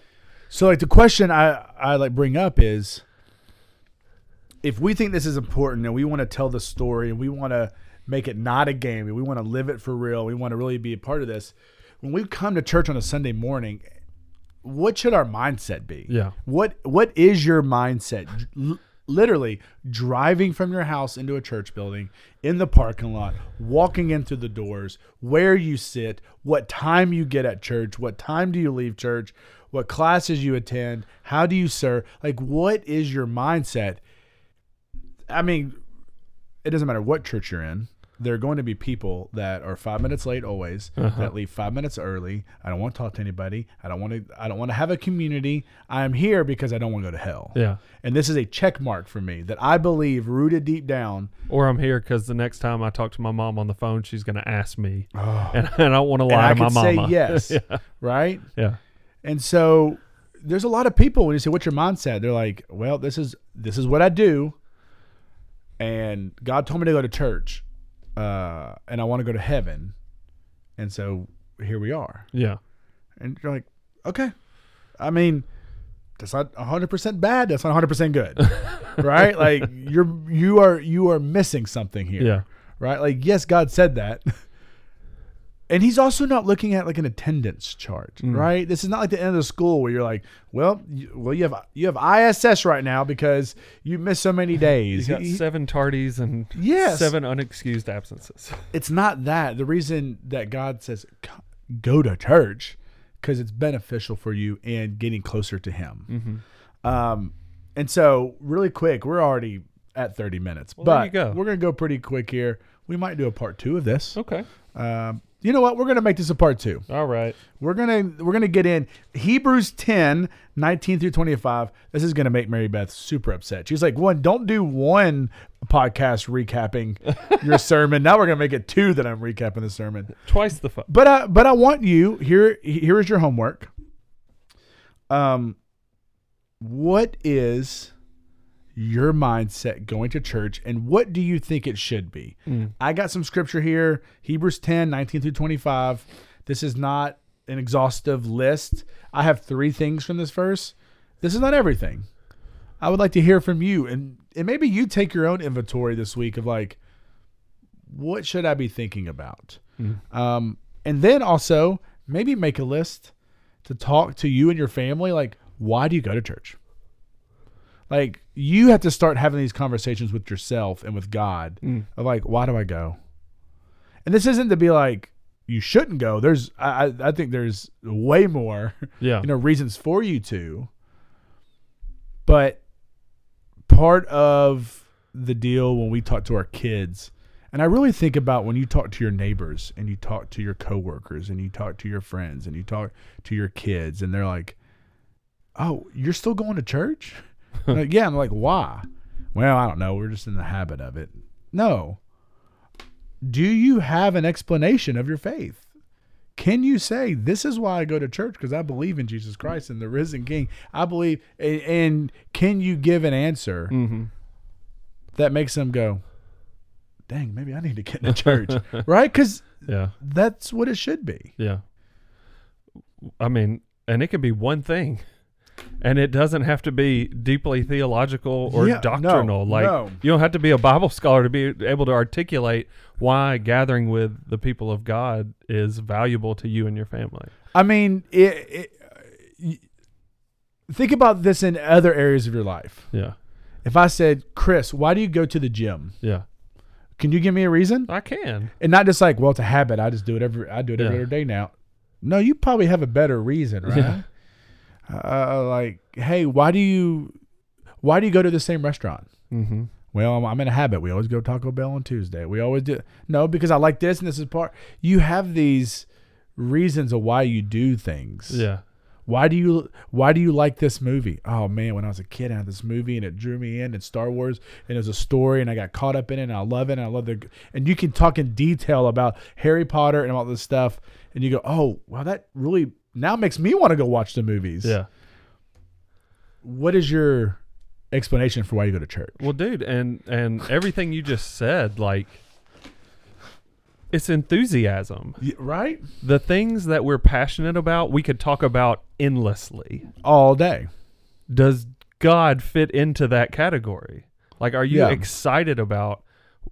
[0.49, 3.01] so like the question I I like bring up is
[4.63, 7.29] if we think this is important and we want to tell the story and we
[7.29, 7.71] want to
[8.07, 10.51] make it not a game and we want to live it for real, we want
[10.51, 11.53] to really be a part of this.
[11.99, 13.81] When we come to church on a Sunday morning,
[14.63, 16.05] what should our mindset be?
[16.09, 16.31] Yeah.
[16.45, 18.27] What what is your mindset?
[19.07, 19.59] Literally
[19.89, 22.09] driving from your house into a church building
[22.43, 27.25] in the parking lot, walking in through the doors, where you sit, what time you
[27.25, 29.33] get at church, what time do you leave church,
[29.71, 32.05] what classes you attend, how do you serve?
[32.21, 33.97] Like what is your mindset?
[35.29, 35.73] I mean,
[36.63, 37.87] it doesn't matter what church you're in.
[38.23, 41.19] There are going to be people that are five minutes late always, Uh-huh.
[41.21, 42.45] that leave five minutes early.
[42.63, 43.67] I don't want to talk to anybody.
[43.83, 44.23] I don't want to.
[44.37, 45.65] I don't want to have a community.
[45.89, 47.51] I am here because I don't want to go to hell.
[47.55, 47.77] Yeah.
[48.03, 51.29] And this is a check mark for me that I believe, rooted deep down.
[51.49, 54.03] Or I'm here because the next time I talk to my mom on the phone,
[54.03, 56.59] she's going to ask me, Oh, and I don't want to and lie I to
[56.59, 57.09] my can say mama.
[57.19, 57.77] yes, yeah.
[58.01, 58.39] right?
[58.55, 58.75] Yeah.
[59.23, 59.97] And so
[60.43, 63.17] there's a lot of people when you say what's your mindset, they're like, well, this
[63.17, 64.53] is this is what I do,
[65.79, 67.63] and God told me to go to church,
[68.17, 69.93] uh, and I want to go to heaven,
[70.77, 71.27] and so
[71.63, 72.25] here we are.
[72.31, 72.57] Yeah.
[73.19, 73.65] And you're like,
[74.05, 74.31] okay,
[74.99, 75.43] I mean,
[76.19, 77.49] that's not 100 percent bad.
[77.49, 78.37] That's not 100 percent good,
[78.97, 79.37] right?
[79.37, 82.41] Like you're you are you are missing something here Yeah.
[82.79, 82.99] right?
[82.99, 84.23] Like, yes, God said that.
[85.71, 88.35] And he's also not looking at like an attendance chart, Mm.
[88.35, 88.67] right?
[88.67, 91.33] This is not like the end of the school where you're like, well, you, well,
[91.33, 95.07] you have you have ISS right now because you missed so many days.
[95.07, 96.99] got He- seven tardies and Yes.
[96.99, 98.51] seven unexcused absences.
[98.73, 99.57] it's not that.
[99.57, 101.05] The reason that God says
[101.81, 102.77] go to church
[103.21, 106.05] because it's beneficial for you and getting closer to Him.
[106.83, 106.87] Mm-hmm.
[106.87, 107.33] Um,
[107.75, 109.61] and so really quick, we're already
[109.95, 111.31] at 30 minutes, Well, but you go.
[111.31, 112.59] we're gonna go pretty quick here.
[112.87, 114.17] We might do a part two of this.
[114.17, 114.43] Okay.
[114.75, 115.75] Um, you know what?
[115.77, 116.81] We're gonna make this a part two.
[116.89, 117.35] All right.
[117.59, 121.71] We're gonna we're gonna get in Hebrews 10, 19 through 25.
[121.91, 123.67] This is gonna make Mary Beth super upset.
[123.67, 125.31] She's like, one, don't do one
[125.67, 126.97] podcast recapping
[127.43, 128.03] your sermon.
[128.03, 130.15] Now we're gonna make it two that I'm recapping the sermon.
[130.27, 130.85] Twice the fun.
[130.87, 132.59] But I but I want you here.
[132.61, 133.69] Here is your homework.
[135.09, 135.55] Um,
[136.59, 137.91] what is
[138.81, 142.35] your mindset going to church and what do you think it should be?
[142.79, 146.05] I got some scripture here Hebrews 10 19 through 25.
[146.45, 147.17] This is not
[147.47, 148.83] an exhaustive list.
[149.13, 150.73] I have three things from this verse.
[151.21, 152.05] This is not everything.
[152.81, 155.93] I would like to hear from you and, and maybe you take your own inventory
[155.95, 156.77] this week of like,
[157.95, 159.59] what should I be thinking about?
[160.11, 163.11] Um, and then also maybe make a list
[163.65, 165.11] to talk to you and your family.
[165.11, 166.57] Like, why do you go to church?
[167.91, 171.85] Like, you have to start having these conversations with yourself and with God mm.
[171.97, 172.95] of like, why do I go?
[174.05, 175.11] And this isn't to be like
[175.45, 176.21] you shouldn't go.
[176.21, 179.19] There's, I, I- I think there's way more, Yeah.
[179.21, 180.69] you know, reasons for you to.
[182.25, 182.61] But
[183.67, 187.11] part of the deal when we talk to our kids,
[187.51, 190.41] and I really think about when you talk to your neighbors and you talk to
[190.41, 192.91] your coworkers and you talk to your friends and you talk
[193.25, 194.55] to your kids, and they're like,
[195.57, 197.15] "Oh, you're still going to church?"
[197.67, 198.83] Like, yeah, I'm like, why?
[199.33, 199.95] Well, I don't know.
[199.95, 201.09] We're just in the habit of it.
[201.53, 201.99] No.
[203.27, 205.65] Do you have an explanation of your faith?
[206.37, 209.35] Can you say this is why I go to church because I believe in Jesus
[209.35, 210.47] Christ and the risen King?
[210.73, 214.05] I believe, and, and can you give an answer Mm-hmm.
[215.17, 216.01] that makes them go,
[217.07, 218.49] "Dang, maybe I need to get into church,"
[218.87, 219.11] right?
[219.13, 219.89] Because Yeah.
[220.01, 221.33] that's what it should be.
[221.37, 221.59] Yeah.
[223.19, 225.01] I mean, and it could be one thing.
[225.83, 229.47] And it doesn't have to be deeply theological or Yeah, no, doctrinal.
[229.47, 229.89] like no.
[230.03, 232.67] you don't have to be a Bible scholar to be able to articulate
[232.99, 237.27] why gathering with the people of God is valuable to you and your family.
[237.55, 238.77] I mean, it,
[239.39, 239.59] it,
[240.71, 242.87] think about this in other areas of your life.
[242.91, 243.13] Yeah.
[243.65, 245.93] If I said, Chris, why do you go to the gym?
[246.01, 246.23] Yeah.
[246.99, 247.85] Can you give me a reason?
[247.89, 248.51] I can.
[248.61, 249.79] And not just like, well, it's a habit.
[249.79, 250.47] I just do it every.
[250.49, 251.01] I do it every Yeah.
[251.03, 251.51] other day now.
[252.01, 253.77] No, you probably have a better reason, right?
[253.77, 254.01] Yeah.
[254.91, 257.17] Uh, like, hey, why do you,
[257.79, 259.07] why do you go to the same restaurant?
[259.31, 259.63] Mm-hmm.
[259.93, 260.81] Well, I'm, I'm in a habit.
[260.81, 262.25] We always go Taco Bell on Tuesday.
[262.25, 262.79] We always do.
[263.07, 264.53] No, because I like this and this is part.
[264.79, 265.85] You have these
[266.35, 268.31] reasons of why you do things.
[268.33, 268.59] Yeah.
[269.05, 271.19] Why do you Why do you like this movie?
[271.25, 273.59] Oh man, when I was a kid, I had this movie and it drew me
[273.59, 273.73] in.
[273.73, 276.23] And Star Wars, and it was a story, and I got caught up in it,
[276.23, 276.73] and I love it.
[276.73, 277.27] And I love the.
[277.53, 280.79] And you can talk in detail about Harry Potter and all this stuff,
[281.13, 284.23] and you go, oh, wow, that really now makes me want to go watch the
[284.23, 284.65] movies.
[284.65, 284.85] Yeah.
[286.41, 287.39] What is your
[287.91, 289.13] explanation for why you go to church?
[289.19, 292.07] Well, dude, and and everything you just said, like,
[293.91, 295.15] it's enthusiasm.
[295.21, 295.79] Y- Right.
[296.01, 299.87] The things that we're passionate about, we could talk about endlessly.
[300.03, 300.67] All day.
[301.31, 301.65] Does
[301.99, 304.05] God fit into that category?
[304.39, 304.89] Like, are you Yeah.
[304.89, 306.03] excited about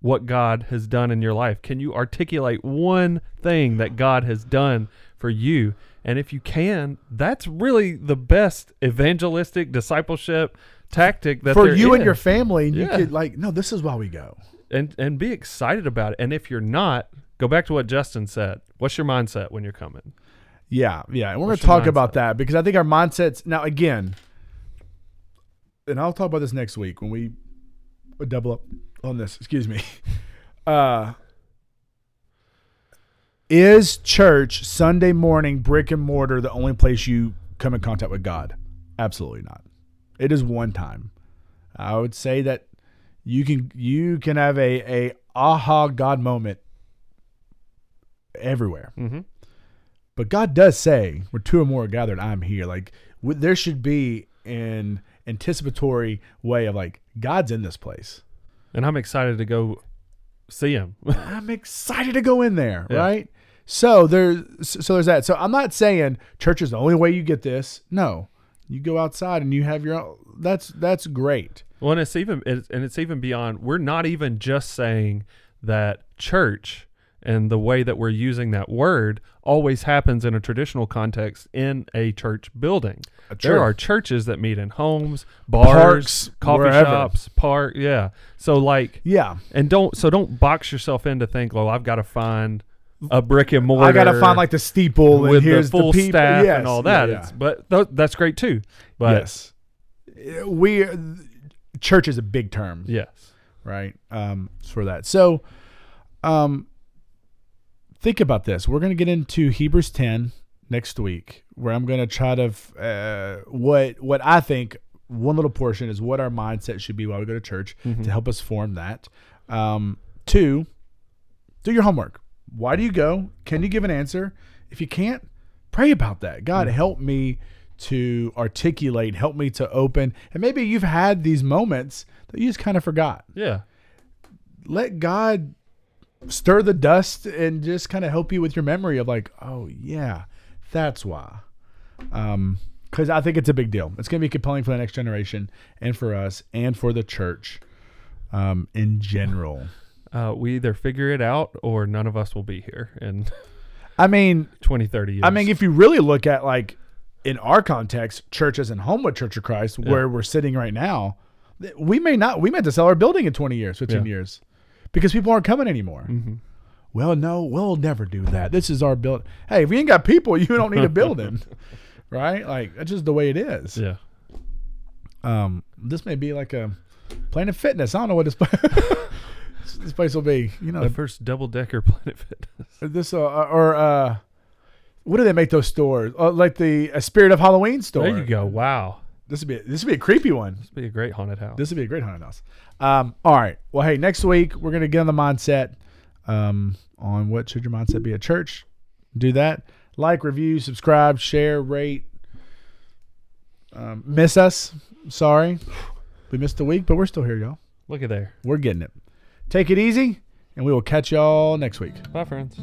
[0.02, 1.62] what God has done in your life?
[1.62, 5.74] Can you articulate one thing that God has done for you?
[6.04, 10.58] And if you can, that's really the best evangelistic discipleship
[10.92, 13.96] tactic that for you and your family, and you could like, no, this is why
[13.96, 14.38] we go.
[14.72, 16.18] and and be excited about it.
[16.20, 18.62] And if you're not, go back to what Justin said.
[18.78, 20.14] What's your mindset when you're coming?
[20.70, 21.32] Yeah, yeah.
[21.32, 24.16] And we're going to talk about that because I think our mindsets now again,
[25.88, 27.32] and I'll talk about this next week when we
[28.28, 28.62] double up
[29.04, 29.36] on this.
[29.38, 29.82] Excuse me.
[30.68, 31.14] Uh,
[33.50, 38.24] is church Sunday morning brick and mortar the only place you come in contact with
[38.24, 38.56] God?
[38.98, 39.64] Absolutely not.
[40.20, 41.12] It is one time.
[41.76, 42.68] I would say that
[43.24, 46.60] you can you can have a a aha God moment
[48.40, 48.94] everywhere.
[48.98, 49.20] Mm-hmm.
[50.16, 53.56] But God does say, "Where two or more are gathered, I'm here." Like w- there
[53.56, 58.22] should be an anticipatory way of like God's in this place.
[58.74, 59.82] And I'm excited to go
[60.50, 60.96] see him.
[61.08, 62.98] I'm excited to go in there, Yeah.
[62.98, 63.28] right?
[63.72, 65.26] So there's so there's that.
[65.26, 67.82] So I'm not saying church is the only way you get this.
[67.92, 68.28] No,
[68.68, 70.18] you go outside and you have your own.
[70.40, 71.62] That's that's great.
[71.80, 73.60] Well, and it's even it's, and it's even beyond.
[73.60, 75.24] We're not even just saying
[75.62, 76.88] that church
[77.22, 81.86] and the way that we're using that word always happens in a traditional context in
[81.94, 83.02] a church building.
[83.40, 86.86] There are churches that meet in homes, bars, Parks, coffee wherever.
[86.90, 87.74] shops, park.
[87.76, 88.10] Yeah.
[88.38, 91.96] So like, Yeah, and don't so don't box yourself in to think, well, I've got
[91.96, 92.64] to find
[93.12, 93.86] a brick and mortar.
[93.86, 96.10] I gotta find like the steeple and with here's the full people.
[96.20, 97.10] staff Yes, and all that.
[97.10, 97.20] yeah.
[97.20, 98.62] It's, but th- that's great too.
[98.98, 99.54] But yes,
[100.46, 100.86] we
[101.80, 102.84] church is a big term.
[102.88, 103.08] yes.
[103.64, 103.96] right?
[104.12, 105.06] Um, for that.
[105.06, 105.42] So,
[106.24, 106.68] um,
[108.00, 108.68] think about this.
[108.68, 110.32] We're going to get into Hebrews 10
[110.70, 114.78] next week, where I'm going to try to f- uh, what what I think
[115.08, 118.12] one little portion is what our mindset should be while we go to church to
[118.12, 119.08] help us form that.
[119.48, 120.68] Um, two,
[121.64, 122.22] do your homework.
[122.56, 123.30] Why do you go?
[123.46, 124.34] Can you give an answer?
[124.70, 125.28] If you can't,
[125.72, 126.46] pray about that.
[126.46, 127.40] God, help me
[127.80, 130.14] to articulate, help me to open.
[130.34, 133.24] And maybe you've had these moments that you just kind of forgot.
[133.34, 133.62] Yeah.
[134.66, 135.54] Let God
[136.28, 139.68] stir the dust and just kind of help you with your memory of like, oh
[139.68, 140.26] yeah,
[140.72, 141.40] that's why.
[142.12, 143.94] Um, because I think it's a big deal.
[143.98, 147.04] It's going to be compelling for the next generation and for us and for the
[147.04, 147.60] church,
[148.34, 149.68] um, in general.
[150.12, 153.26] Uh, we either figure it out or none of us will be here in
[153.98, 155.24] I mean, 20, 30 years.
[155.26, 156.78] I mean, if you really look at like
[157.26, 161.18] in our context, churches and Homewood Church of Christ, where we're sitting right now,
[161.78, 164.04] we may not, we may have to sell our building in 20 years, 15 Yeah.
[164.06, 164.42] years,
[164.94, 166.06] because people aren't coming anymore.
[166.10, 166.38] Mhm.
[166.94, 168.52] Well, no, we'll never do that.
[168.54, 169.24] This is our build.
[169.50, 171.42] Hey, if you ain't got people, you don't need a building,
[172.10, 172.48] right?
[172.48, 173.78] Like that's just the way it is.
[173.78, 173.96] yeah.
[175.24, 176.72] Um, this may be like a
[177.32, 177.94] Planet Fitness.
[177.94, 178.36] I don't know what this
[179.78, 180.52] this place will be.
[180.62, 182.68] You know, The first double decker Planet Fitness.
[182.82, 184.18] this uh, or uh,
[185.04, 186.14] what do they make those stores?
[186.18, 188.04] Uh, like the uh, Spirit of Halloween store.
[188.04, 188.46] There you go.
[188.46, 188.98] Wow.
[189.28, 190.56] This would be this would be a creepy one.
[190.60, 191.58] This would be a great haunted house.
[191.58, 192.42] This would be a great haunted house.
[192.80, 193.58] Um, all right.
[193.72, 195.76] Well, hey, next week we're gonna get on the mindset
[196.28, 198.66] um, on what should your mindset be at church.
[199.18, 199.64] Do that.
[199.98, 202.06] Like, review, subscribe, share, rate.
[203.74, 204.74] Um, miss us.
[205.10, 205.60] Sorry,
[206.32, 207.60] we missed a week, but we're still here, y'all.
[207.88, 208.34] Look at there.
[208.44, 208.92] We're getting it.
[209.50, 210.20] Take it easy,
[210.56, 211.96] and we will catch y'all next week.
[212.14, 212.60] Bye, friends.